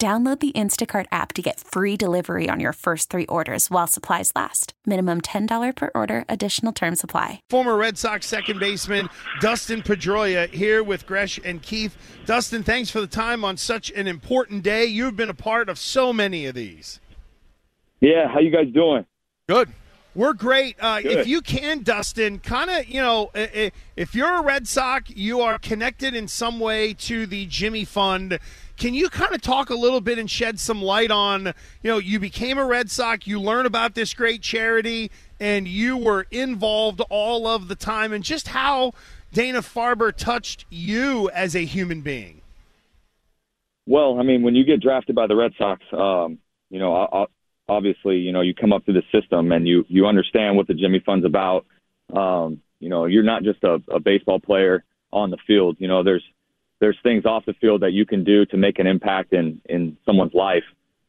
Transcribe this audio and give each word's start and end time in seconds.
Download 0.00 0.40
the 0.40 0.52
Instacart 0.52 1.06
app 1.12 1.32
to 1.34 1.40
get 1.40 1.60
free 1.60 1.96
delivery 1.96 2.48
on 2.50 2.58
your 2.58 2.72
first 2.72 3.10
three 3.10 3.26
orders 3.26 3.70
while 3.70 3.86
supplies 3.86 4.32
last. 4.34 4.74
Minimum 4.84 5.20
$10 5.20 5.76
per 5.76 5.90
order, 5.94 6.24
additional 6.28 6.72
term 6.72 6.96
supply. 6.96 7.40
Former 7.48 7.76
Red 7.76 7.96
Sox 7.96 8.26
second 8.26 8.58
baseman 8.58 9.08
Dustin 9.40 9.82
Pedroia 9.82 10.50
here 10.50 10.82
with 10.82 11.06
Gresh 11.06 11.38
and 11.44 11.62
Keefe. 11.62 11.96
Dustin, 12.26 12.64
thanks 12.64 12.90
for 12.90 13.00
the 13.00 13.06
time 13.06 13.44
on 13.44 13.56
such 13.56 13.90
an 13.92 14.08
important 14.08 14.64
day. 14.64 14.84
You've 14.84 15.16
been 15.16 15.30
a 15.30 15.34
part 15.34 15.68
of 15.68 15.78
so 15.78 16.12
many 16.12 16.44
of 16.46 16.56
these. 16.56 17.00
Yeah, 18.00 18.28
how 18.28 18.40
you 18.40 18.50
guys 18.50 18.72
doing? 18.74 19.06
Good. 19.48 19.70
We're 20.14 20.32
great. 20.32 20.76
Uh, 20.78 21.00
if 21.02 21.26
you 21.26 21.40
can, 21.40 21.82
Dustin, 21.82 22.38
kind 22.38 22.70
of, 22.70 22.86
you 22.86 23.00
know, 23.00 23.30
if 23.34 24.14
you're 24.14 24.36
a 24.36 24.42
Red 24.42 24.68
Sox, 24.68 25.10
you 25.10 25.40
are 25.40 25.58
connected 25.58 26.14
in 26.14 26.28
some 26.28 26.60
way 26.60 26.94
to 26.94 27.26
the 27.26 27.46
Jimmy 27.46 27.84
Fund. 27.84 28.38
Can 28.76 28.94
you 28.94 29.08
kind 29.08 29.34
of 29.34 29.40
talk 29.40 29.70
a 29.70 29.74
little 29.74 30.00
bit 30.00 30.18
and 30.18 30.30
shed 30.30 30.58
some 30.58 30.82
light 30.82 31.10
on, 31.10 31.46
you 31.82 31.90
know, 31.90 31.98
you 31.98 32.18
became 32.18 32.58
a 32.58 32.64
Red 32.64 32.90
Sox, 32.90 33.26
you 33.26 33.40
learn 33.40 33.66
about 33.66 33.94
this 33.94 34.14
great 34.14 34.42
charity, 34.42 35.10
and 35.38 35.68
you 35.68 35.96
were 35.96 36.26
involved 36.30 37.00
all 37.08 37.46
of 37.46 37.68
the 37.68 37.76
time, 37.76 38.12
and 38.12 38.24
just 38.24 38.48
how 38.48 38.92
Dana 39.32 39.60
Farber 39.60 40.14
touched 40.14 40.64
you 40.70 41.30
as 41.30 41.54
a 41.54 41.64
human 41.64 42.00
being? 42.00 42.40
Well, 43.86 44.18
I 44.18 44.22
mean, 44.22 44.42
when 44.42 44.54
you 44.54 44.64
get 44.64 44.80
drafted 44.80 45.14
by 45.14 45.26
the 45.26 45.36
Red 45.36 45.52
Sox, 45.58 45.82
um, 45.92 46.38
you 46.70 46.78
know, 46.78 47.28
obviously, 47.68 48.16
you 48.16 48.32
know, 48.32 48.40
you 48.40 48.54
come 48.54 48.72
up 48.72 48.84
through 48.84 48.94
the 48.94 49.20
system 49.20 49.52
and 49.52 49.68
you 49.68 49.84
you 49.88 50.06
understand 50.06 50.56
what 50.56 50.66
the 50.66 50.74
Jimmy 50.74 51.02
Fund's 51.04 51.26
about. 51.26 51.66
Um, 52.14 52.62
you 52.80 52.88
know, 52.88 53.04
you're 53.06 53.22
not 53.22 53.42
just 53.42 53.62
a, 53.62 53.80
a 53.92 54.00
baseball 54.00 54.40
player 54.40 54.84
on 55.12 55.30
the 55.30 55.36
field. 55.46 55.76
You 55.78 55.88
know, 55.88 56.02
there's 56.02 56.24
there's 56.84 56.98
things 57.02 57.24
off 57.24 57.46
the 57.46 57.54
field 57.54 57.80
that 57.80 57.92
you 57.92 58.04
can 58.04 58.24
do 58.24 58.44
to 58.44 58.58
make 58.58 58.78
an 58.78 58.86
impact 58.86 59.32
in 59.32 59.58
in 59.64 59.96
someone's 60.04 60.34
life. 60.34 60.64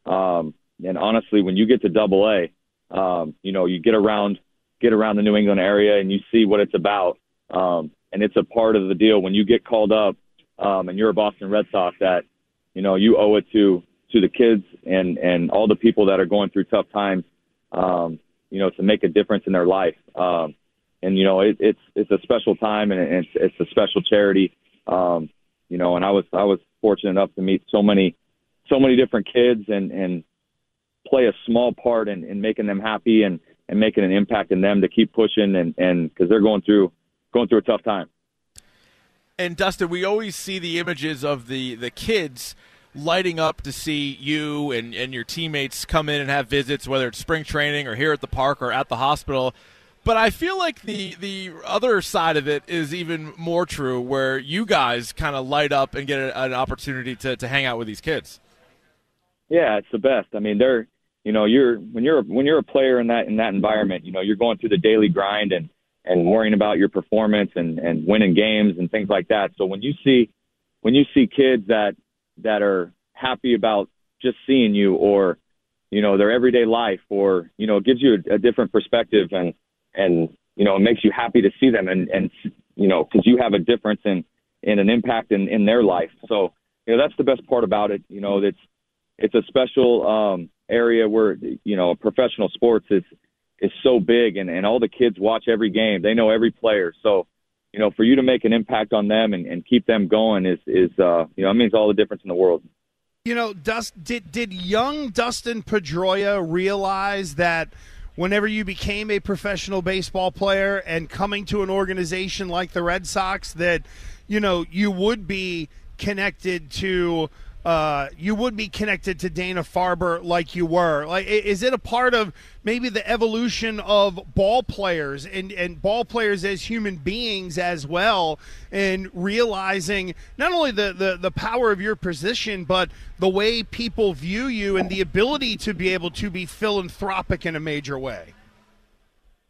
Um, 0.06 0.54
and 0.82 0.96
honestly, 0.96 1.42
when 1.42 1.54
you 1.54 1.66
get 1.66 1.82
to 1.82 1.90
Double 1.90 2.26
A, 2.26 2.98
um, 2.98 3.34
you 3.42 3.52
know, 3.52 3.66
you 3.66 3.78
get 3.78 3.94
around 3.94 4.38
get 4.80 4.94
around 4.94 5.16
the 5.16 5.22
New 5.22 5.36
England 5.36 5.60
area 5.60 6.00
and 6.00 6.10
you 6.10 6.20
see 6.32 6.46
what 6.46 6.60
it's 6.60 6.72
about. 6.74 7.18
Um, 7.50 7.90
and 8.10 8.22
it's 8.22 8.36
a 8.36 8.42
part 8.42 8.74
of 8.74 8.88
the 8.88 8.94
deal 8.94 9.20
when 9.20 9.34
you 9.34 9.44
get 9.44 9.66
called 9.66 9.92
up 9.92 10.16
um, 10.58 10.88
and 10.88 10.96
you're 10.96 11.10
a 11.10 11.14
Boston 11.14 11.50
Red 11.50 11.66
Sox 11.70 11.94
that 12.00 12.24
you 12.72 12.80
know 12.80 12.94
you 12.94 13.18
owe 13.18 13.36
it 13.36 13.44
to 13.52 13.82
to 14.12 14.20
the 14.22 14.30
kids 14.30 14.64
and 14.86 15.18
and 15.18 15.50
all 15.50 15.68
the 15.68 15.76
people 15.76 16.06
that 16.06 16.20
are 16.20 16.26
going 16.26 16.48
through 16.48 16.64
tough 16.64 16.86
times. 16.90 17.24
Um, 17.70 18.18
you 18.48 18.60
know, 18.60 18.70
to 18.70 18.82
make 18.82 19.02
a 19.02 19.08
difference 19.08 19.44
in 19.46 19.52
their 19.52 19.66
life. 19.66 19.96
Um, 20.14 20.54
and 21.02 21.18
you 21.18 21.24
know, 21.24 21.40
it, 21.40 21.58
it's 21.60 21.84
it's 21.94 22.10
a 22.10 22.18
special 22.22 22.56
time 22.56 22.92
and 22.92 23.00
it's 23.00 23.28
it's 23.34 23.60
a 23.60 23.66
special 23.70 24.00
charity. 24.00 24.56
Um, 24.86 25.28
you 25.68 25.78
know, 25.78 25.96
and 25.96 26.04
I 26.04 26.10
was 26.10 26.24
I 26.32 26.44
was 26.44 26.58
fortunate 26.80 27.10
enough 27.10 27.34
to 27.36 27.42
meet 27.42 27.62
so 27.70 27.82
many 27.82 28.16
so 28.68 28.80
many 28.80 28.96
different 28.96 29.26
kids 29.32 29.64
and 29.68 29.90
and 29.90 30.24
play 31.06 31.26
a 31.26 31.32
small 31.46 31.72
part 31.72 32.08
in, 32.08 32.24
in 32.24 32.40
making 32.40 32.66
them 32.66 32.80
happy 32.80 33.22
and 33.22 33.40
and 33.68 33.80
making 33.80 34.04
an 34.04 34.12
impact 34.12 34.52
in 34.52 34.60
them 34.60 34.80
to 34.80 34.88
keep 34.88 35.12
pushing 35.12 35.56
and 35.56 35.74
and 35.78 36.08
because 36.08 36.28
they're 36.28 36.40
going 36.40 36.62
through 36.62 36.92
going 37.32 37.48
through 37.48 37.58
a 37.58 37.62
tough 37.62 37.82
time. 37.82 38.08
And 39.38 39.56
Dustin, 39.56 39.90
we 39.90 40.04
always 40.04 40.34
see 40.34 40.58
the 40.58 40.78
images 40.78 41.24
of 41.24 41.48
the 41.48 41.74
the 41.74 41.90
kids 41.90 42.54
lighting 42.94 43.38
up 43.38 43.60
to 43.62 43.72
see 43.72 44.16
you 44.18 44.72
and, 44.72 44.94
and 44.94 45.12
your 45.12 45.24
teammates 45.24 45.84
come 45.84 46.08
in 46.08 46.20
and 46.20 46.30
have 46.30 46.48
visits, 46.48 46.88
whether 46.88 47.08
it's 47.08 47.18
spring 47.18 47.44
training 47.44 47.86
or 47.86 47.94
here 47.94 48.12
at 48.12 48.22
the 48.22 48.26
park 48.26 48.62
or 48.62 48.72
at 48.72 48.88
the 48.88 48.96
hospital. 48.96 49.54
But 50.06 50.16
I 50.16 50.30
feel 50.30 50.56
like 50.56 50.82
the 50.82 51.16
the 51.16 51.50
other 51.64 52.00
side 52.00 52.36
of 52.36 52.46
it 52.46 52.62
is 52.68 52.94
even 52.94 53.32
more 53.36 53.66
true, 53.66 54.00
where 54.00 54.38
you 54.38 54.64
guys 54.64 55.12
kind 55.12 55.34
of 55.34 55.48
light 55.48 55.72
up 55.72 55.96
and 55.96 56.06
get 56.06 56.20
a, 56.20 56.42
an 56.44 56.54
opportunity 56.54 57.16
to, 57.16 57.36
to 57.36 57.48
hang 57.48 57.64
out 57.64 57.76
with 57.76 57.88
these 57.88 58.00
kids. 58.00 58.38
Yeah, 59.48 59.78
it's 59.78 59.88
the 59.90 59.98
best. 59.98 60.28
I 60.32 60.38
mean, 60.38 60.58
they're 60.58 60.86
you 61.24 61.32
know 61.32 61.44
you're 61.44 61.78
when 61.78 62.04
you're 62.04 62.22
when 62.22 62.46
you're 62.46 62.60
a 62.60 62.62
player 62.62 63.00
in 63.00 63.08
that 63.08 63.26
in 63.26 63.38
that 63.38 63.52
environment, 63.52 64.04
you 64.04 64.12
know 64.12 64.20
you're 64.20 64.36
going 64.36 64.58
through 64.58 64.68
the 64.68 64.78
daily 64.78 65.08
grind 65.08 65.50
and 65.50 65.70
and 66.04 66.24
worrying 66.24 66.54
about 66.54 66.78
your 66.78 66.88
performance 66.88 67.50
and 67.56 67.80
and 67.80 68.06
winning 68.06 68.32
games 68.32 68.78
and 68.78 68.88
things 68.88 69.08
like 69.08 69.26
that. 69.26 69.50
So 69.58 69.66
when 69.66 69.82
you 69.82 69.92
see 70.04 70.30
when 70.82 70.94
you 70.94 71.02
see 71.14 71.26
kids 71.26 71.66
that 71.66 71.96
that 72.44 72.62
are 72.62 72.92
happy 73.12 73.54
about 73.54 73.90
just 74.22 74.36
seeing 74.46 74.72
you 74.72 74.94
or 74.94 75.38
you 75.90 76.00
know 76.00 76.16
their 76.16 76.30
everyday 76.30 76.64
life 76.64 77.00
or 77.08 77.50
you 77.56 77.66
know 77.66 77.78
it 77.78 77.84
gives 77.84 78.00
you 78.00 78.18
a, 78.30 78.34
a 78.34 78.38
different 78.38 78.70
perspective 78.70 79.30
and 79.32 79.52
and 79.96 80.28
you 80.54 80.64
know 80.64 80.76
it 80.76 80.80
makes 80.80 81.02
you 81.02 81.10
happy 81.14 81.42
to 81.42 81.50
see 81.58 81.70
them 81.70 81.88
and 81.88 82.08
and 82.08 82.30
you 82.74 82.88
know 82.88 83.04
because 83.04 83.26
you 83.26 83.38
have 83.40 83.52
a 83.54 83.58
difference 83.58 84.00
in 84.04 84.24
in 84.62 84.78
an 84.78 84.88
impact 84.90 85.32
in 85.32 85.48
in 85.48 85.64
their 85.64 85.82
life. 85.82 86.10
So 86.28 86.52
you 86.86 86.96
know 86.96 87.02
that's 87.02 87.16
the 87.16 87.24
best 87.24 87.46
part 87.46 87.64
about 87.64 87.90
it. 87.90 88.02
You 88.08 88.20
know 88.20 88.42
it's 88.42 88.58
it's 89.18 89.34
a 89.34 89.42
special 89.48 90.06
um 90.06 90.50
area 90.68 91.08
where 91.08 91.36
you 91.64 91.76
know 91.76 91.94
professional 91.94 92.48
sports 92.50 92.86
is 92.90 93.04
is 93.60 93.70
so 93.82 94.00
big 94.00 94.36
and 94.36 94.50
and 94.50 94.66
all 94.66 94.78
the 94.78 94.88
kids 94.88 95.16
watch 95.18 95.44
every 95.48 95.70
game. 95.70 96.02
They 96.02 96.14
know 96.14 96.30
every 96.30 96.50
player. 96.50 96.92
So 97.02 97.26
you 97.72 97.80
know 97.80 97.90
for 97.90 98.04
you 98.04 98.16
to 98.16 98.22
make 98.22 98.44
an 98.44 98.52
impact 98.52 98.92
on 98.92 99.08
them 99.08 99.32
and, 99.32 99.46
and 99.46 99.64
keep 99.64 99.86
them 99.86 100.08
going 100.08 100.46
is 100.46 100.58
is 100.66 100.90
uh 100.98 101.26
you 101.36 101.44
know 101.44 101.50
it 101.50 101.54
means 101.54 101.74
all 101.74 101.88
the 101.88 101.94
difference 101.94 102.22
in 102.22 102.28
the 102.28 102.34
world. 102.34 102.62
You 103.24 103.34
know 103.34 103.52
dust 103.52 104.02
did 104.02 104.30
did 104.30 104.52
young 104.52 105.10
dustin 105.10 105.62
pedroia 105.62 106.44
realize 106.46 107.36
that 107.36 107.72
whenever 108.16 108.46
you 108.46 108.64
became 108.64 109.10
a 109.10 109.20
professional 109.20 109.82
baseball 109.82 110.32
player 110.32 110.78
and 110.78 111.08
coming 111.08 111.44
to 111.44 111.62
an 111.62 111.70
organization 111.70 112.48
like 112.48 112.72
the 112.72 112.82
Red 112.82 113.06
Sox 113.06 113.52
that 113.52 113.82
you 114.26 114.40
know 114.40 114.64
you 114.70 114.90
would 114.90 115.26
be 115.26 115.68
connected 115.98 116.70
to 116.70 117.30
uh, 117.66 118.10
you 118.16 118.32
would 118.32 118.56
be 118.56 118.68
connected 118.68 119.18
to 119.18 119.28
Dana 119.28 119.64
Farber 119.64 120.22
like 120.22 120.54
you 120.54 120.64
were. 120.64 121.04
Like, 121.04 121.26
is 121.26 121.64
it 121.64 121.72
a 121.72 121.78
part 121.78 122.14
of 122.14 122.32
maybe 122.62 122.88
the 122.88 123.04
evolution 123.10 123.80
of 123.80 124.20
ball 124.36 124.62
players 124.62 125.26
and, 125.26 125.50
and 125.50 125.82
ball 125.82 126.04
players 126.04 126.44
as 126.44 126.70
human 126.70 126.94
beings 126.94 127.58
as 127.58 127.84
well, 127.84 128.38
and 128.70 129.10
realizing 129.12 130.14
not 130.38 130.52
only 130.52 130.70
the, 130.70 130.94
the, 130.96 131.18
the 131.20 131.32
power 131.32 131.72
of 131.72 131.80
your 131.80 131.96
position, 131.96 132.64
but 132.64 132.88
the 133.18 133.28
way 133.28 133.64
people 133.64 134.12
view 134.12 134.46
you 134.46 134.76
and 134.76 134.88
the 134.88 135.00
ability 135.00 135.56
to 135.56 135.74
be 135.74 135.88
able 135.88 136.12
to 136.12 136.30
be 136.30 136.46
philanthropic 136.46 137.44
in 137.44 137.56
a 137.56 137.60
major 137.60 137.98
way? 137.98 138.32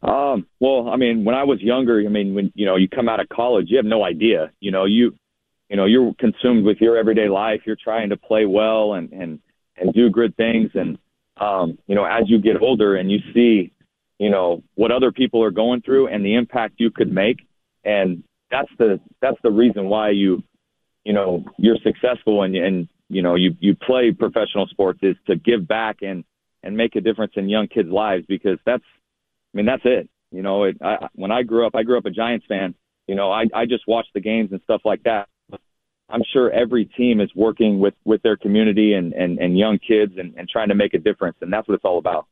Um, 0.01 0.47
well, 0.59 0.89
I 0.89 0.95
mean, 0.95 1.23
when 1.23 1.35
I 1.35 1.43
was 1.43 1.61
younger, 1.61 1.99
I 1.99 2.09
mean, 2.09 2.33
when 2.33 2.51
you 2.55 2.65
know 2.65 2.77
you 2.77 2.89
come 2.89 3.09
out 3.09 3.19
of 3.19 3.29
college, 3.29 3.67
you 3.69 3.77
have 3.77 3.85
no 3.85 4.03
idea. 4.03 4.51
You 4.59 4.71
know, 4.71 4.85
you 4.85 5.13
you 5.69 5.75
know 5.75 5.85
you're 5.85 6.13
consumed 6.19 6.65
with 6.65 6.77
your 6.79 6.97
everyday 6.97 7.29
life 7.29 7.61
you're 7.65 7.77
trying 7.81 8.09
to 8.09 8.17
play 8.17 8.45
well 8.45 8.93
and 8.93 9.11
and 9.11 9.39
and 9.77 9.93
do 9.93 10.09
good 10.09 10.35
things 10.35 10.71
and 10.73 10.97
um, 11.39 11.77
you 11.87 11.95
know, 11.95 12.05
as 12.05 12.23
you 12.27 12.39
get 12.39 12.61
older 12.61 12.95
and 12.95 13.11
you 13.11 13.19
see, 13.33 13.71
you 14.19 14.29
know, 14.29 14.63
what 14.75 14.91
other 14.91 15.11
people 15.11 15.43
are 15.43 15.51
going 15.51 15.81
through 15.81 16.07
and 16.07 16.25
the 16.25 16.35
impact 16.35 16.75
you 16.77 16.89
could 16.89 17.11
make, 17.11 17.37
and 17.83 18.23
that's 18.49 18.69
the 18.79 18.99
that's 19.21 19.37
the 19.43 19.51
reason 19.51 19.87
why 19.89 20.09
you, 20.09 20.43
you 21.03 21.13
know, 21.13 21.45
you're 21.57 21.77
successful 21.83 22.43
and 22.43 22.55
and 22.55 22.87
you 23.09 23.21
know 23.21 23.35
you 23.35 23.55
you 23.59 23.75
play 23.75 24.11
professional 24.11 24.67
sports 24.67 24.99
is 25.03 25.15
to 25.27 25.35
give 25.35 25.67
back 25.67 25.97
and 26.01 26.23
and 26.63 26.75
make 26.75 26.95
a 26.95 27.01
difference 27.01 27.33
in 27.35 27.47
young 27.49 27.67
kids' 27.67 27.89
lives 27.89 28.25
because 28.27 28.57
that's, 28.65 28.83
I 29.53 29.57
mean, 29.57 29.67
that's 29.67 29.83
it. 29.85 30.09
You 30.31 30.41
know, 30.41 30.63
it, 30.63 30.77
I, 30.81 31.07
when 31.13 31.31
I 31.31 31.43
grew 31.43 31.67
up, 31.67 31.75
I 31.75 31.83
grew 31.83 31.97
up 31.97 32.05
a 32.05 32.11
Giants 32.11 32.45
fan. 32.47 32.73
You 33.05 33.15
know, 33.15 33.31
I 33.31 33.45
I 33.53 33.65
just 33.65 33.87
watched 33.87 34.13
the 34.15 34.21
games 34.21 34.51
and 34.51 34.61
stuff 34.63 34.81
like 34.83 35.03
that. 35.03 35.27
I'm 36.09 36.21
sure 36.31 36.49
every 36.51 36.85
team 36.85 37.19
is 37.19 37.29
working 37.35 37.79
with 37.79 37.93
with 38.05 38.21
their 38.21 38.37
community 38.37 38.93
and 38.93 39.13
and, 39.13 39.39
and 39.39 39.57
young 39.57 39.79
kids 39.79 40.13
and, 40.17 40.33
and 40.37 40.47
trying 40.47 40.69
to 40.69 40.75
make 40.75 40.93
a 40.93 40.99
difference, 40.99 41.37
and 41.41 41.51
that's 41.51 41.67
what 41.67 41.75
it's 41.75 41.85
all 41.85 41.97
about. 41.97 42.27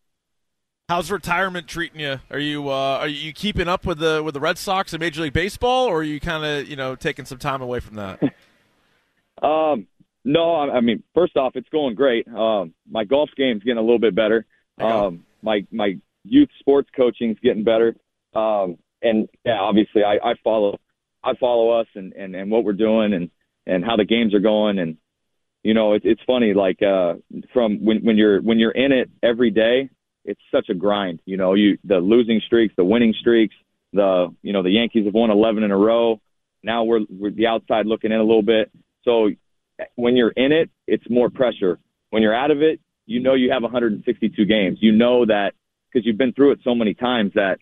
How's 0.87 1.09
retirement 1.09 1.67
treating 1.67 1.99
you? 1.99 2.19
Are 2.29 2.39
you 2.39 2.69
uh, 2.69 2.99
are 2.99 3.07
you 3.07 3.33
keeping 3.33 3.67
up 3.67 3.85
with 3.85 3.99
the 3.99 4.21
with 4.23 4.33
the 4.33 4.39
Red 4.39 4.57
Sox 4.57 4.93
and 4.93 4.99
Major 4.99 5.21
League 5.21 5.33
Baseball, 5.33 5.87
or 5.87 5.99
are 5.99 6.03
you 6.03 6.19
kind 6.19 6.45
of 6.45 6.69
you 6.69 6.75
know 6.75 6.95
taking 6.95 7.25
some 7.25 7.39
time 7.39 7.61
away 7.61 7.79
from 7.79 7.95
that? 7.95 8.21
um, 9.41 9.87
no, 10.23 10.55
I 10.55 10.81
mean, 10.81 11.03
first 11.13 11.37
off, 11.37 11.53
it's 11.55 11.69
going 11.69 11.95
great. 11.95 12.27
Um, 12.27 12.73
my 12.89 13.03
golf 13.03 13.29
game's 13.35 13.63
getting 13.63 13.77
a 13.77 13.81
little 13.81 13.99
bit 13.99 14.15
better. 14.15 14.45
Um, 14.79 15.25
my 15.41 15.65
my 15.71 15.97
youth 16.23 16.49
sports 16.59 16.89
coaching's 16.95 17.37
getting 17.41 17.63
better. 17.63 17.95
Um, 18.33 18.77
and 19.01 19.27
yeah, 19.45 19.59
obviously, 19.59 20.03
I, 20.03 20.15
I 20.23 20.33
follow 20.43 20.79
I 21.23 21.33
follow 21.39 21.79
us 21.79 21.87
and, 21.95 22.13
and 22.13 22.35
and 22.35 22.51
what 22.51 22.63
we're 22.63 22.73
doing 22.73 23.13
and 23.13 23.29
and 23.65 23.83
how 23.83 23.95
the 23.95 24.05
games 24.05 24.33
are 24.33 24.39
going. 24.39 24.79
And 24.79 24.97
you 25.65 25.73
know 25.73 25.93
it, 25.93 26.03
it's 26.05 26.21
funny 26.27 26.53
like 26.53 26.81
uh 26.83 27.15
from 27.51 27.83
when 27.83 28.05
when 28.05 28.17
you're 28.17 28.39
when 28.41 28.59
you're 28.59 28.71
in 28.71 28.91
it 28.91 29.09
every 29.23 29.49
day 29.49 29.89
it's 30.23 30.39
such 30.53 30.69
a 30.69 30.75
grind 30.75 31.19
you 31.25 31.37
know 31.37 31.55
you 31.55 31.77
the 31.83 31.97
losing 31.97 32.39
streaks 32.45 32.73
the 32.77 32.85
winning 32.85 33.15
streaks 33.19 33.55
the 33.91 34.33
you 34.43 34.53
know 34.53 34.61
the 34.61 34.69
yankees 34.69 35.05
have 35.05 35.13
won 35.13 35.31
11 35.31 35.63
in 35.63 35.71
a 35.71 35.77
row. 35.77 36.21
Now 36.63 36.83
we're 36.83 37.01
we're 37.09 37.31
the 37.31 37.47
outside 37.47 37.87
looking 37.87 38.11
in 38.11 38.19
a 38.19 38.23
little 38.23 38.43
bit. 38.43 38.71
So 39.03 39.31
when 39.95 40.15
you're 40.15 40.31
in 40.31 40.51
it 40.51 40.69
it's 40.87 41.09
more 41.09 41.29
pressure. 41.29 41.79
When 42.11 42.21
you're 42.21 42.35
out 42.35 42.51
of 42.51 42.61
it 42.61 42.79
you 43.07 43.19
know 43.19 43.33
you 43.33 43.51
have 43.51 43.63
162 43.63 44.45
games. 44.45 44.77
You 44.81 44.91
know 44.91 45.25
that 45.25 45.53
because 45.91 46.05
you've 46.05 46.17
been 46.17 46.33
through 46.33 46.51
it 46.51 46.59
so 46.63 46.75
many 46.75 46.93
times 46.93 47.31
that 47.33 47.57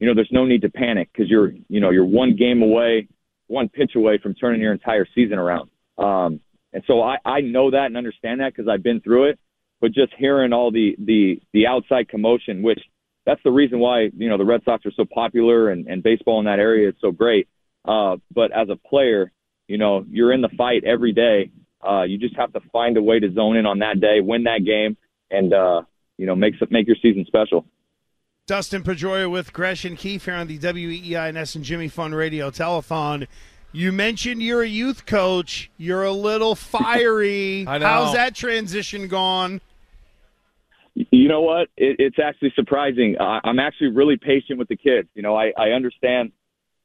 you 0.00 0.08
know 0.08 0.14
there's 0.14 0.32
no 0.32 0.46
need 0.46 0.62
to 0.62 0.70
panic 0.70 1.10
because 1.12 1.30
you're 1.30 1.52
you 1.68 1.80
know 1.80 1.90
you're 1.90 2.04
one 2.04 2.34
game 2.34 2.60
away 2.60 3.06
one 3.46 3.68
pitch 3.68 3.92
away 3.94 4.18
from 4.22 4.34
turning 4.34 4.60
your 4.60 4.72
entire 4.72 5.06
season 5.14 5.38
around. 5.38 5.70
Um, 5.98 6.40
and 6.72 6.82
so 6.86 7.02
I, 7.02 7.16
I 7.24 7.40
know 7.40 7.70
that 7.70 7.86
and 7.86 7.96
understand 7.96 8.40
that 8.40 8.52
because 8.54 8.68
I've 8.68 8.82
been 8.82 9.00
through 9.00 9.30
it. 9.30 9.38
But 9.80 9.92
just 9.92 10.12
hearing 10.16 10.52
all 10.52 10.70
the 10.70 10.96
the 10.98 11.40
the 11.52 11.66
outside 11.66 12.08
commotion, 12.08 12.62
which 12.62 12.80
that's 13.26 13.42
the 13.44 13.50
reason 13.50 13.78
why 13.78 14.10
you 14.16 14.28
know 14.28 14.38
the 14.38 14.44
Red 14.44 14.62
Sox 14.64 14.86
are 14.86 14.92
so 14.92 15.04
popular 15.04 15.70
and, 15.70 15.86
and 15.86 16.02
baseball 16.02 16.38
in 16.38 16.46
that 16.46 16.58
area 16.58 16.88
is 16.88 16.94
so 17.00 17.10
great. 17.10 17.46
Uh, 17.84 18.16
but 18.34 18.52
as 18.52 18.68
a 18.70 18.76
player, 18.88 19.32
you 19.68 19.76
know 19.76 20.04
you're 20.08 20.32
in 20.32 20.40
the 20.40 20.48
fight 20.56 20.84
every 20.84 21.12
day. 21.12 21.50
Uh, 21.86 22.04
you 22.04 22.16
just 22.16 22.36
have 22.36 22.52
to 22.54 22.60
find 22.72 22.96
a 22.96 23.02
way 23.02 23.20
to 23.20 23.30
zone 23.32 23.56
in 23.56 23.66
on 23.66 23.80
that 23.80 24.00
day, 24.00 24.20
win 24.22 24.44
that 24.44 24.64
game, 24.64 24.96
and 25.30 25.52
uh, 25.52 25.82
you 26.16 26.24
know 26.24 26.34
make 26.34 26.54
make 26.70 26.86
your 26.86 26.96
season 27.02 27.24
special. 27.26 27.66
Dustin 28.46 28.84
Pedroia 28.84 29.28
with 29.28 29.52
Gresh 29.52 29.84
and 29.84 29.98
Keefe 29.98 30.26
here 30.26 30.34
on 30.34 30.46
the 30.46 30.56
WEEI 30.56 31.54
and 31.56 31.64
Jimmy 31.64 31.88
Fund 31.88 32.14
Radio 32.14 32.48
Telethon. 32.48 33.26
You 33.72 33.90
mentioned 33.90 34.40
you're 34.40 34.62
a 34.62 34.68
youth 34.68 35.04
coach. 35.04 35.68
You're 35.76 36.04
a 36.04 36.12
little 36.12 36.54
fiery. 36.54 37.64
How's 37.64 38.14
that 38.14 38.36
transition 38.36 39.08
gone? 39.08 39.60
You 40.94 41.28
know 41.28 41.40
what? 41.42 41.70
It, 41.76 41.96
it's 41.98 42.18
actually 42.24 42.52
surprising. 42.54 43.16
I, 43.18 43.40
I'm 43.42 43.58
actually 43.58 43.88
really 43.88 44.16
patient 44.16 44.60
with 44.60 44.68
the 44.68 44.76
kids. 44.76 45.08
You 45.14 45.22
know, 45.22 45.34
I, 45.34 45.52
I 45.58 45.70
understand. 45.70 46.30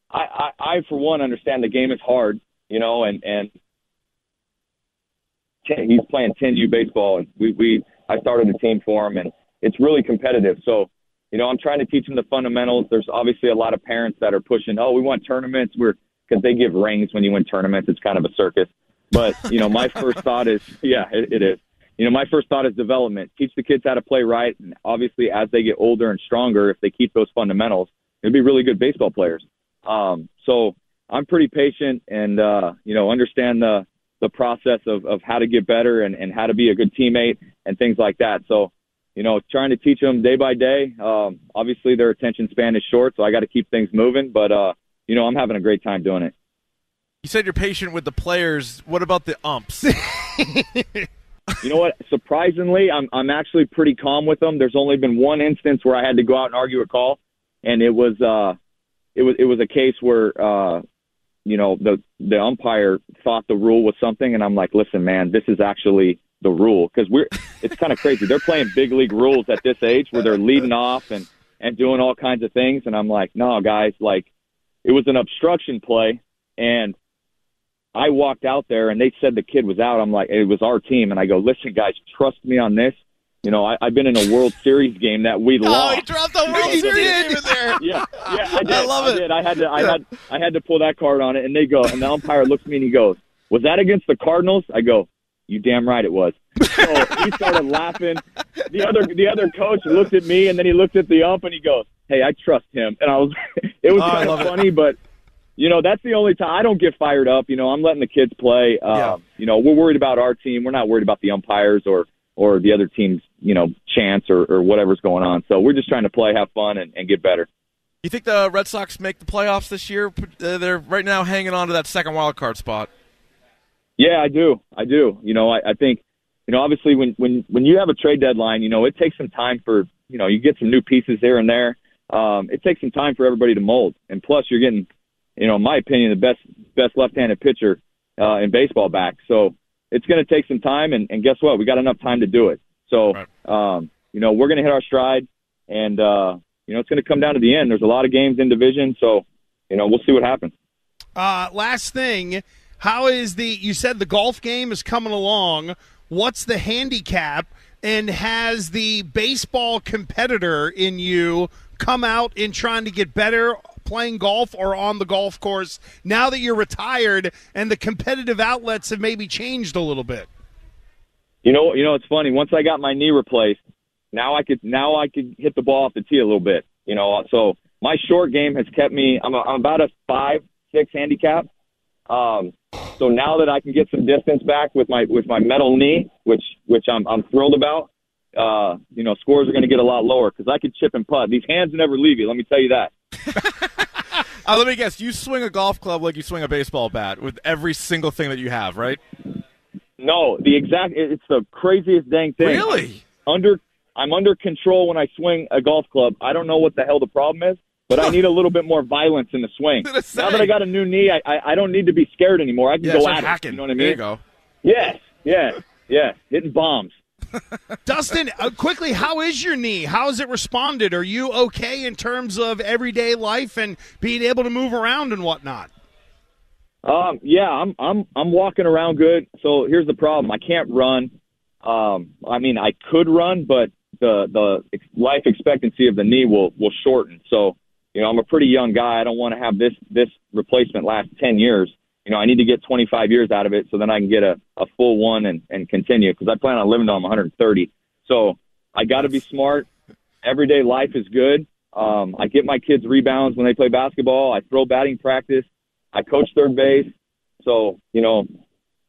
I, 0.10 0.18
I, 0.20 0.50
I, 0.60 0.82
for 0.90 0.98
one, 0.98 1.22
understand 1.22 1.64
the 1.64 1.70
game 1.70 1.92
is 1.92 2.00
hard. 2.04 2.42
You 2.70 2.80
know, 2.80 3.04
and 3.04 3.24
and 3.24 3.52
he's 5.64 6.02
playing 6.10 6.34
10U 6.42 6.72
baseball, 6.72 7.20
and 7.20 7.28
we 7.38 7.52
we 7.54 7.84
I 8.10 8.20
started 8.20 8.50
a 8.50 8.58
team 8.58 8.82
for 8.84 9.06
him, 9.06 9.18
and 9.18 9.32
it's 9.62 9.80
really 9.80 10.02
competitive. 10.02 10.58
So 10.66 10.90
you 11.32 11.38
know, 11.38 11.48
I'm 11.48 11.58
trying 11.58 11.80
to 11.80 11.86
teach 11.86 12.06
them 12.06 12.16
the 12.16 12.24
fundamentals. 12.24 12.88
There's 12.90 13.08
obviously 13.12 13.50
a 13.50 13.56
lot 13.56 13.74
of 13.74 13.84
parents 13.84 14.20
that 14.20 14.34
are 14.34 14.42
pushing, 14.42 14.78
oh, 14.80 14.92
we 14.92 15.02
want 15.02 15.26
tournaments. 15.26 15.76
We're 15.78 15.96
because 16.28 16.42
they 16.44 16.54
give 16.54 16.74
rings 16.74 17.14
when 17.14 17.24
you 17.24 17.32
win 17.32 17.44
tournaments. 17.44 17.90
It's 17.90 18.00
kind 18.00 18.18
of 18.18 18.26
a 18.26 18.34
circus. 18.36 18.68
But 19.12 19.36
you 19.52 19.60
know, 19.60 19.70
my 19.70 19.88
first 19.90 20.20
thought 20.24 20.48
is, 20.48 20.62
yeah, 20.82 21.06
it, 21.12 21.32
it 21.34 21.42
is. 21.42 21.60
You 21.98 22.06
know, 22.06 22.12
my 22.12 22.26
first 22.32 22.48
thought 22.48 22.66
is 22.66 22.74
development. 22.76 23.32
Teach 23.38 23.52
the 23.56 23.64
kids 23.64 23.84
how 23.86 23.94
to 23.94 24.02
play 24.02 24.24
right, 24.24 24.56
and 24.60 24.74
obviously, 24.84 25.30
as 25.30 25.50
they 25.52 25.64
get 25.64 25.76
older 25.78 26.10
and 26.10 26.20
stronger, 26.26 26.70
if 26.70 26.80
they 26.82 26.90
keep 26.90 27.14
those 27.14 27.30
fundamentals, 27.36 27.90
they'll 28.22 28.32
be 28.32 28.42
really 28.42 28.64
good 28.64 28.80
baseball 28.80 29.12
players. 29.12 29.46
Um, 29.86 30.30
so 30.46 30.76
I'm 31.10 31.26
pretty 31.26 31.48
patient, 31.48 32.04
and 32.08 32.40
uh, 32.40 32.74
you 32.84 32.96
know, 32.96 33.12
understand 33.12 33.62
the 33.62 33.86
the 34.22 34.30
process 34.30 34.80
of 34.88 35.06
of 35.06 35.22
how 35.24 35.40
to 35.40 35.48
get 35.48 35.68
better 35.68 36.02
and 36.02 36.16
and 36.16 36.34
how 36.34 36.48
to 36.48 36.54
be 36.54 36.70
a 36.70 36.76
good 36.76 36.94
teammate 36.94 37.38
and 37.66 37.78
things 37.78 37.98
like 37.98 38.18
that. 38.20 38.42
So 38.48 38.72
you 39.16 39.24
know, 39.24 39.40
trying 39.52 39.72
to 39.72 39.78
teach 39.78 40.00
them 40.00 40.22
day 40.22 40.36
by 40.36 40.54
day. 40.54 40.94
Um, 41.02 41.40
obviously, 41.54 41.96
their 41.96 42.10
attention 42.10 42.48
span 42.52 42.76
is 42.76 42.84
short, 42.90 43.16
so 43.18 43.24
I 43.24 43.32
got 43.32 43.42
to 43.42 43.48
keep 43.48 43.70
things 43.70 43.90
moving. 43.94 44.32
But 44.32 44.52
uh, 44.52 44.74
you 45.08 45.16
know, 45.16 45.26
I'm 45.28 45.36
having 45.36 45.56
a 45.56 45.60
great 45.60 45.84
time 45.84 46.04
doing 46.04 46.24
it. 46.24 46.34
You 47.24 47.28
said 47.28 47.46
you're 47.46 47.54
patient 47.54 47.94
with 47.94 48.06
the 48.06 48.12
players. 48.12 48.82
What 48.86 49.04
about 49.04 49.26
the 49.26 49.38
umps? 49.44 49.84
you 51.64 51.70
know 51.70 51.78
what? 51.78 51.96
Surprisingly, 52.10 52.90
I'm 52.90 53.10
I'm 53.14 53.30
actually 53.30 53.66
pretty 53.66 53.96
calm 53.96 54.26
with 54.26 54.40
them. 54.40 54.58
There's 54.58 54.76
only 54.76 54.98
been 54.98 55.18
one 55.18 55.42
instance 55.42 55.82
where 55.84 55.96
I 55.96 56.06
had 56.06 56.18
to 56.18 56.24
go 56.24 56.38
out 56.38 56.46
and 56.46 56.56
argue 56.56 56.82
a 56.82 56.88
call, 56.88 57.20
and 57.64 57.82
it 57.82 57.92
was 57.92 58.20
uh, 58.22 58.58
it 59.16 59.24
was 59.24 59.36
it 59.38 59.46
was 59.46 59.60
a 59.60 59.68
case 59.68 59.96
where 60.00 60.34
uh, 60.42 60.82
you 61.44 61.58
know 61.58 61.78
the 61.80 62.02
the 62.20 62.40
umpire 62.40 63.00
thought 63.24 63.46
the 63.48 63.56
rule 63.56 63.84
was 63.84 63.96
something, 64.00 64.34
and 64.34 64.44
I'm 64.44 64.56
like, 64.56 64.74
listen, 64.74 65.04
man, 65.04 65.32
this 65.32 65.44
is 65.48 65.60
actually 65.60 66.20
the 66.42 66.50
rule 66.50 66.88
because 66.88 67.10
we're 67.10 67.28
it's 67.64 67.76
kind 67.76 67.94
of 67.94 68.00
crazy. 68.00 68.26
They're 68.26 68.40
playing 68.40 68.72
big 68.76 68.92
league 68.92 69.14
rules 69.14 69.46
at 69.50 69.62
this 69.64 69.78
age 69.82 70.08
where 70.12 70.24
they're 70.24 70.38
leading 70.38 70.72
off 70.72 71.12
and 71.12 71.28
and 71.60 71.78
doing 71.78 72.02
all 72.02 72.16
kinds 72.16 72.44
of 72.44 72.52
things, 72.52 72.84
and 72.86 72.96
I'm 72.96 73.08
like, 73.08 73.32
no, 73.36 73.62
guys, 73.62 73.94
like 74.00 74.26
it 74.84 74.92
was 74.92 75.04
an 75.08 75.16
obstruction 75.16 75.80
play, 75.80 76.22
and 76.58 76.96
I 77.94 78.10
walked 78.10 78.46
out 78.46 78.66
there 78.70 78.90
and 78.90 79.00
they 79.00 79.14
said 79.22 79.36
the 79.36 79.44
kid 79.44 79.66
was 79.66 79.80
out. 79.80 80.00
I'm 80.00 80.12
like, 80.12 80.30
it 80.30 80.46
was 80.46 80.62
our 80.62 80.80
team, 80.80 81.12
and 81.12 81.20
I 81.20 81.26
go, 81.26 81.38
listen, 81.38 81.74
guys, 81.74 81.94
trust 82.18 82.44
me 82.44 82.58
on 82.58 82.76
this. 82.76 82.94
You 83.44 83.50
know, 83.50 83.66
I, 83.66 83.76
I've 83.82 83.96
been 83.96 84.06
in 84.06 84.16
a 84.16 84.32
World 84.32 84.54
Series 84.64 84.98
game 85.00 85.24
that 85.24 85.42
we 85.42 85.60
oh, 85.64 85.70
lost. 85.70 85.96
he 85.96 86.02
dropped 86.02 86.34
the 86.34 86.46
World 86.52 86.72
Series 86.72 86.84
game 86.84 87.38
in 87.38 87.44
there. 87.44 87.78
Yeah, 87.82 88.06
yeah, 88.14 88.50
I 88.52 88.60
did. 88.60 88.72
I 88.72 88.86
love 88.86 89.08
it. 89.08 89.16
I 89.16 89.20
did. 89.20 89.32
I 89.32 89.42
had 89.42 89.58
to, 89.58 89.70
I 89.70 89.82
had, 89.82 90.06
I 90.30 90.40
had 90.40 90.54
to 90.54 90.62
pull 90.62 90.80
that 90.80 90.98
card 90.98 91.22
on 91.22 91.36
it, 91.36 91.46
and 91.46 91.56
they 91.56 91.66
go, 91.66 91.84
and 91.84 92.02
the 92.02 92.10
umpire 92.10 92.46
looks 92.46 92.64
at 92.64 92.70
me 92.70 92.78
and 92.78 92.86
he 92.86 92.92
goes, 92.92 93.18
"Was 93.50 93.64
that 93.64 93.80
against 93.80 94.06
the 94.06 94.16
Cardinals?" 94.16 94.64
I 94.74 94.82
go, 94.82 95.08
"You 95.52 95.60
damn 95.60 95.88
right 95.88 96.04
it 96.06 96.12
was." 96.12 96.34
So 96.62 97.06
he 97.24 97.32
started 97.32 97.66
laughing. 97.66 98.16
The 98.72 98.88
other, 98.88 99.06
the 99.14 99.28
other 99.28 99.50
coach 99.50 99.80
looked 99.86 100.14
at 100.14 100.24
me, 100.24 100.48
and 100.48 100.58
then 100.58 100.66
he 100.66 100.74
looked 100.74 100.96
at 100.96 101.08
the 101.08 101.24
ump, 101.24 101.44
and 101.44 101.54
he 101.54 101.60
goes, 101.60 101.86
"Hey, 102.08 102.24
I 102.24 102.32
trust 102.44 102.66
him." 102.72 102.98
And 103.02 103.12
I 103.12 103.18
was, 103.18 103.34
it 103.84 103.92
was 103.92 104.02
Oh, 104.04 104.10
kind 104.10 104.24
of 104.24 104.28
love 104.30 104.42
it. 104.42 104.48
funny, 104.50 104.70
but 104.70 104.96
you 105.56 105.70
know, 105.70 105.82
that's 105.82 106.02
the 106.04 106.14
only 106.14 106.34
time 106.34 106.50
I 106.50 106.64
don't 106.64 106.80
get 106.80 106.98
fired 106.98 107.28
up. 107.28 107.46
You 107.50 107.56
know, 107.56 107.70
I'm 107.70 107.82
letting 107.82 108.00
the 108.00 108.08
kids 108.08 108.32
play. 108.40 108.80
Um, 108.80 108.96
Yeah. 108.98 109.18
You 109.38 109.46
know, 109.46 109.60
we're 109.60 109.76
worried 109.76 109.98
about 109.98 110.18
our 110.20 110.34
team. 110.34 110.64
We're 110.64 110.72
not 110.72 110.88
worried 110.88 111.04
about 111.04 111.20
the 111.22 111.32
umpires 111.32 111.84
or 111.86 112.06
or 112.36 112.60
the 112.60 112.72
other 112.74 112.88
team's 112.88 113.22
you 113.40 113.54
know 113.54 113.68
chance 113.94 114.26
or, 114.30 114.46
or 114.46 114.62
whatever's 114.62 115.02
going 115.02 115.24
on. 115.24 115.44
So 115.48 115.60
we're 115.60 115.74
just 115.74 115.90
trying 115.90 116.04
to 116.04 116.10
play, 116.10 116.34
have 116.34 116.50
fun, 116.52 116.78
and, 116.78 116.94
and 116.96 117.08
get 117.08 117.22
better. 117.22 117.48
You 118.04 118.10
think 118.10 118.24
the 118.24 118.50
Red 118.52 118.68
Sox 118.68 119.00
make 119.00 119.20
the 119.20 119.26
playoffs 119.26 119.70
this 119.70 119.88
year? 119.90 120.08
Uh, 120.42 120.58
they're 120.58 120.80
right 120.80 121.06
now 121.06 121.24
hanging 121.24 121.54
on 121.54 121.68
to 121.68 121.74
that 121.74 121.86
second 121.86 122.16
wild 122.16 122.36
card 122.36 122.58
spot. 122.58 122.90
Yeah, 124.02 124.20
I 124.20 124.30
do. 124.30 124.60
I 124.76 124.86
do. 124.86 125.20
You 125.22 125.36
know, 125.36 125.52
I, 125.52 125.60
I 125.64 125.74
think, 125.74 126.02
you 126.48 126.54
know, 126.54 126.62
obviously 126.62 126.96
when, 126.96 127.14
when, 127.18 127.46
when 127.50 127.66
you 127.66 127.78
have 127.78 127.90
a 127.90 127.94
trade 127.94 128.20
deadline, 128.20 128.64
you 128.64 128.70
know, 128.70 128.86
it 128.86 128.98
takes 128.98 129.16
some 129.16 129.30
time 129.30 129.62
for, 129.64 129.84
you 130.10 130.18
know, 130.18 130.26
you 130.26 130.40
get 130.40 130.58
some 130.58 130.72
new 130.72 130.82
pieces 130.82 131.20
here 131.22 131.38
and 131.38 131.48
there. 131.48 131.78
Um, 132.10 132.50
it 132.50 132.64
takes 132.64 132.82
some 132.82 132.90
time 132.90 133.14
for 133.14 133.28
everybody 133.28 133.54
to 133.54 133.62
mold. 133.62 133.94
And 134.10 134.24
plus 134.24 134.46
you're 134.50 134.60
getting, 134.60 134.88
you 135.36 135.46
know, 135.46 135.58
in 135.58 135.62
my 135.62 135.78
opinion, 135.78 136.10
the 136.10 136.16
best, 136.16 136.40
best 136.76 136.98
left-handed 136.98 137.40
pitcher, 137.40 137.80
uh, 138.20 138.38
in 138.38 138.50
baseball 138.50 138.90
back. 138.90 139.18
So 139.28 139.54
it's 139.92 140.08
going 140.08 140.26
to 140.26 140.36
take 140.36 140.48
some 140.48 140.62
time. 140.62 140.94
And, 140.94 141.06
and 141.12 141.22
guess 141.22 141.36
what? 141.40 141.60
We 141.60 141.66
got 141.66 141.78
enough 141.78 142.00
time 142.00 142.22
to 142.22 142.28
do 142.28 142.50
it. 142.50 142.60
So, 142.90 143.14
Right. 143.14 143.28
um, 143.46 143.92
you 144.14 144.20
know, 144.20 144.32
we're 144.32 144.48
going 144.48 144.58
to 144.58 144.64
hit 144.64 144.72
our 144.72 144.82
stride 144.82 145.28
and, 145.68 146.00
uh, 146.00 146.38
you 146.66 146.74
know, 146.74 146.80
it's 146.80 146.90
going 146.90 147.04
to 147.04 147.08
come 147.08 147.20
down 147.20 147.36
to 147.36 147.40
the 147.40 147.56
end. 147.56 147.70
There's 147.70 147.84
a 147.84 147.86
lot 147.86 148.06
of 148.06 148.12
games 148.12 148.40
in 148.40 148.50
division. 148.50 148.96
So, 149.00 149.26
you 149.70 149.78
know, 149.78 149.86
we'll 149.86 150.02
see 150.08 150.12
what 150.12 150.24
happens. 150.24 150.54
Uh, 151.16 151.50
last 151.54 151.94
thing, 151.94 152.42
how 152.82 153.06
is 153.06 153.36
the? 153.36 153.46
You 153.46 153.76
said 153.76 154.00
the 154.00 154.08
golf 154.08 154.42
game 154.42 154.72
is 154.72 154.82
coming 154.82 155.14
along. 155.14 155.76
What's 156.08 156.46
the 156.46 156.58
handicap? 156.58 157.48
And 157.84 158.10
has 158.10 158.72
the 158.72 159.04
baseball 159.04 159.80
competitor 159.80 160.68
in 160.70 160.98
you 160.98 161.50
come 161.78 162.04
out 162.04 162.36
in 162.36 162.52
trying 162.52 162.86
to 162.86 162.92
get 162.92 163.14
better 163.14 163.56
playing 163.84 164.18
golf 164.18 164.56
or 164.58 164.76
on 164.76 164.98
the 164.98 165.06
golf 165.06 165.40
course 165.40 165.80
now 166.04 166.30
that 166.32 166.40
you're 166.40 166.56
retired 166.56 167.32
and 167.54 167.70
the 167.70 167.78
competitive 167.78 168.40
outlets 168.40 168.90
have 168.90 169.00
maybe 169.00 169.28
changed 169.28 169.76
a 169.76 169.82
little 169.82 170.04
bit? 170.04 170.28
You 171.44 171.54
know, 171.54 171.76
you 171.76 171.84
know, 171.84 171.94
it's 171.94 172.06
funny. 172.08 172.32
Once 172.32 172.50
I 172.52 172.64
got 172.64 172.80
my 172.80 172.96
knee 172.96 173.12
replaced, 173.12 173.62
now 174.12 174.36
I 174.36 174.42
could 174.42 174.60
now 174.64 174.96
I 174.96 175.08
could 175.08 175.36
hit 175.38 175.54
the 175.54 175.62
ball 175.62 175.86
off 175.86 175.94
the 175.94 176.02
tee 176.02 176.18
a 176.18 176.26
little 176.26 176.40
bit. 176.40 176.66
You 176.86 176.96
know, 176.96 177.24
so 177.30 177.54
my 177.80 177.96
short 178.08 178.32
game 178.32 178.56
has 178.56 178.66
kept 178.76 178.92
me. 178.92 179.20
I'm, 179.24 179.36
a, 179.36 179.42
I'm 179.42 179.60
about 179.60 179.82
a 179.82 179.90
five 180.08 180.42
six 180.72 180.92
handicap. 180.92 181.46
Um, 182.10 182.54
so 182.98 183.10
now 183.10 183.38
that 183.40 183.50
I 183.50 183.60
can 183.60 183.74
get 183.74 183.90
some 183.90 184.06
distance 184.06 184.44
back 184.44 184.74
with 184.76 184.90
my 184.90 185.06
with 185.10 185.26
my 185.28 185.40
metal 185.40 185.78
knee, 185.78 186.10
which 186.24 186.44
which 186.66 186.86
I'm 186.90 187.08
I'm 187.08 187.24
thrilled 187.24 187.56
about. 187.56 187.90
Uh, 188.38 188.78
you 188.96 189.04
know, 189.04 189.14
scores 189.16 189.50
are 189.50 189.52
going 189.52 189.64
to 189.64 189.68
get 189.68 189.80
a 189.80 189.84
lot 189.84 190.06
lower 190.06 190.32
because 190.32 190.50
I 190.50 190.58
can 190.58 190.72
chip 190.80 190.94
and 190.94 191.06
putt. 191.06 191.30
These 191.30 191.44
hands 191.50 191.72
never 191.74 191.98
leave 191.98 192.18
you. 192.18 192.30
Let 192.30 192.38
me 192.38 192.46
tell 192.46 192.62
you 192.62 192.70
that. 192.70 192.94
uh, 194.46 194.58
let 194.58 194.68
me 194.68 194.76
guess. 194.78 195.02
You 195.02 195.12
swing 195.12 195.44
a 195.44 195.50
golf 195.50 195.82
club 195.82 196.02
like 196.02 196.16
you 196.16 196.22
swing 196.22 196.42
a 196.42 196.48
baseball 196.48 196.90
bat 196.90 197.22
with 197.22 197.40
every 197.44 197.74
single 197.74 198.10
thing 198.10 198.30
that 198.30 198.40
you 198.40 198.50
have, 198.50 198.78
right? 198.78 199.00
No, 199.98 200.38
the 200.40 200.56
exact. 200.56 200.94
It's 200.96 201.24
the 201.28 201.46
craziest 201.52 202.10
dang 202.10 202.32
thing. 202.34 202.48
Really? 202.48 203.04
Under 203.28 203.60
I'm 203.96 204.14
under 204.14 204.36
control 204.36 204.88
when 204.88 204.98
I 204.98 205.08
swing 205.16 205.48
a 205.52 205.62
golf 205.62 205.86
club. 205.92 206.16
I 206.22 206.34
don't 206.34 206.48
know 206.48 206.58
what 206.58 206.76
the 206.76 206.84
hell 206.84 207.00
the 207.00 207.08
problem 207.08 207.44
is, 207.44 207.58
but 207.96 208.06
I 208.06 208.10
need 208.10 208.26
a 208.26 208.30
little 208.30 208.52
bit 208.52 208.66
more 208.66 208.82
violence 208.82 209.30
in 209.34 209.42
the 209.42 209.50
swing. 209.58 209.84
Now 210.16 210.30
that 210.30 210.42
I 210.42 210.46
got 210.46 210.62
a 210.62 210.66
new 210.66 210.86
knee, 210.86 211.10
I, 211.10 211.22
I, 211.26 211.52
I 211.52 211.56
don't 211.56 211.72
need 211.72 211.86
to 211.88 211.94
be 211.94 212.10
scared 212.14 212.42
anymore. 212.42 212.72
I 212.72 212.78
can 212.78 212.86
yeah, 212.86 212.94
go 212.94 213.08
at 213.08 213.24
hacking. 213.24 213.50
it. 213.50 213.52
You 213.54 213.58
know 213.58 213.64
what 213.64 213.72
I 213.72 213.74
mean? 213.74 213.78
There 213.80 213.90
you 213.90 213.96
go. 213.96 214.20
Yes, 214.64 214.98
yes, 215.24 215.62
yes. 215.88 216.16
Hitting 216.30 216.52
bombs. 216.52 216.92
Dustin, 217.86 218.30
uh, 218.40 218.50
quickly, 218.52 218.94
how 218.94 219.22
is 219.22 219.44
your 219.44 219.56
knee? 219.56 219.86
How 219.86 220.08
has 220.08 220.20
it 220.20 220.30
responded? 220.30 220.94
Are 220.94 221.04
you 221.04 221.32
okay 221.32 221.86
in 221.86 221.96
terms 221.96 222.38
of 222.38 222.60
everyday 222.60 223.16
life 223.16 223.58
and 223.58 223.78
being 224.00 224.22
able 224.22 224.44
to 224.44 224.50
move 224.50 224.74
around 224.74 225.14
and 225.14 225.24
whatnot? 225.24 225.72
Um, 226.84 227.20
yeah, 227.22 227.50
I'm 227.50 227.76
I'm 227.78 228.08
I'm 228.16 228.32
walking 228.32 228.66
around 228.66 228.98
good. 228.98 229.28
So 229.42 229.66
here's 229.68 229.88
the 229.88 229.94
problem: 229.94 230.32
I 230.32 230.40
can't 230.40 230.70
run. 230.70 231.12
Um, 231.62 232.12
I 232.28 232.40
mean, 232.40 232.58
I 232.58 232.74
could 232.90 233.08
run, 233.08 233.46
but 233.46 233.70
the 234.00 234.28
the 234.32 234.80
life 234.98 235.22
expectancy 235.26 235.88
of 235.88 235.96
the 235.96 236.04
knee 236.04 236.26
will 236.26 236.52
will 236.58 236.72
shorten. 236.84 237.22
So 237.30 237.56
you 237.94 238.02
know, 238.02 238.10
I'm 238.10 238.20
a 238.20 238.24
pretty 238.24 238.48
young 238.48 238.74
guy. 238.74 239.02
I 239.02 239.04
don't 239.04 239.18
want 239.18 239.34
to 239.34 239.40
have 239.40 239.58
this 239.58 239.74
this 239.90 240.10
replacement 240.34 240.86
last 240.86 241.10
ten 241.20 241.40
years. 241.40 241.72
You 242.06 242.12
know, 242.12 242.18
I 242.18 242.26
need 242.26 242.38
to 242.38 242.46
get 242.46 242.64
25 242.64 243.12
years 243.12 243.30
out 243.30 243.46
of 243.46 243.54
it 243.54 243.68
so 243.70 243.78
then 243.78 243.92
I 243.92 244.00
can 244.00 244.10
get 244.10 244.24
a, 244.24 244.42
a 244.58 244.66
full 244.76 244.98
one 244.98 245.28
and, 245.28 245.44
and 245.52 245.70
continue 245.70 246.12
because 246.12 246.28
I 246.28 246.36
plan 246.36 246.58
on 246.58 246.68
living 246.68 246.88
to 246.88 246.94
I'm 246.94 247.04
130. 247.04 247.72
So 248.06 248.40
I 248.74 248.86
got 248.86 249.02
to 249.02 249.10
be 249.10 249.20
smart. 249.20 249.68
Everyday 250.24 250.64
life 250.64 250.96
is 250.96 251.08
good. 251.10 251.46
Um, 251.74 252.16
I 252.20 252.28
get 252.28 252.44
my 252.44 252.58
kids 252.58 252.86
rebounds 252.88 253.38
when 253.38 253.46
they 253.46 253.54
play 253.54 253.70
basketball. 253.70 254.34
I 254.34 254.42
throw 254.42 254.66
batting 254.66 254.98
practice. 254.98 255.46
I 255.94 256.02
coach 256.02 256.30
third 256.36 256.56
base. 256.56 256.92
So, 257.44 257.80
you 257.94 258.02
know, 258.02 258.26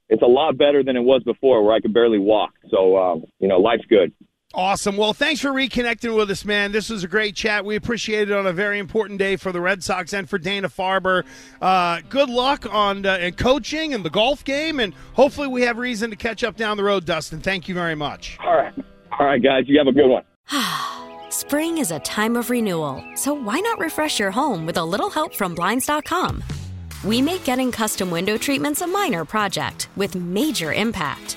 it's 0.08 0.22
a 0.22 0.26
lot 0.26 0.56
better 0.56 0.82
than 0.82 0.96
it 0.96 1.02
was 1.02 1.22
before 1.22 1.62
where 1.64 1.74
I 1.74 1.80
could 1.80 1.94
barely 1.94 2.18
walk. 2.18 2.52
So, 2.70 2.96
um, 2.96 3.24
you 3.38 3.48
know, 3.48 3.58
life's 3.58 3.84
good. 3.88 4.12
Awesome. 4.54 4.98
Well, 4.98 5.14
thanks 5.14 5.40
for 5.40 5.50
reconnecting 5.50 6.14
with 6.14 6.30
us, 6.30 6.44
man. 6.44 6.72
This 6.72 6.90
was 6.90 7.04
a 7.04 7.08
great 7.08 7.34
chat. 7.34 7.64
We 7.64 7.76
appreciate 7.76 8.30
it 8.30 8.36
on 8.36 8.46
a 8.46 8.52
very 8.52 8.78
important 8.78 9.18
day 9.18 9.36
for 9.36 9.50
the 9.50 9.60
Red 9.60 9.82
Sox 9.82 10.12
and 10.12 10.28
for 10.28 10.38
Dana 10.38 10.68
Farber. 10.68 11.24
Uh, 11.60 12.00
good 12.10 12.28
luck 12.28 12.66
on 12.72 13.06
uh, 13.06 13.16
in 13.16 13.32
coaching 13.34 13.94
and 13.94 14.04
the 14.04 14.10
golf 14.10 14.44
game, 14.44 14.78
and 14.78 14.92
hopefully 15.14 15.48
we 15.48 15.62
have 15.62 15.78
reason 15.78 16.10
to 16.10 16.16
catch 16.16 16.44
up 16.44 16.56
down 16.56 16.76
the 16.76 16.84
road, 16.84 17.06
Dustin. 17.06 17.40
Thank 17.40 17.66
you 17.66 17.74
very 17.74 17.94
much. 17.94 18.36
All 18.44 18.54
right. 18.54 18.74
All 19.18 19.26
right, 19.26 19.42
guys. 19.42 19.64
You 19.66 19.78
have 19.78 19.86
a 19.86 19.92
good 19.92 20.08
one. 20.08 20.24
Spring 21.30 21.78
is 21.78 21.90
a 21.90 22.00
time 22.00 22.36
of 22.36 22.50
renewal, 22.50 23.02
so 23.14 23.32
why 23.32 23.58
not 23.60 23.78
refresh 23.78 24.20
your 24.20 24.30
home 24.30 24.66
with 24.66 24.76
a 24.76 24.84
little 24.84 25.08
help 25.08 25.34
from 25.34 25.54
Blinds.com? 25.54 26.44
We 27.04 27.22
make 27.22 27.44
getting 27.44 27.72
custom 27.72 28.10
window 28.10 28.36
treatments 28.36 28.82
a 28.82 28.86
minor 28.86 29.24
project 29.24 29.88
with 29.96 30.14
major 30.14 30.72
impact. 30.74 31.36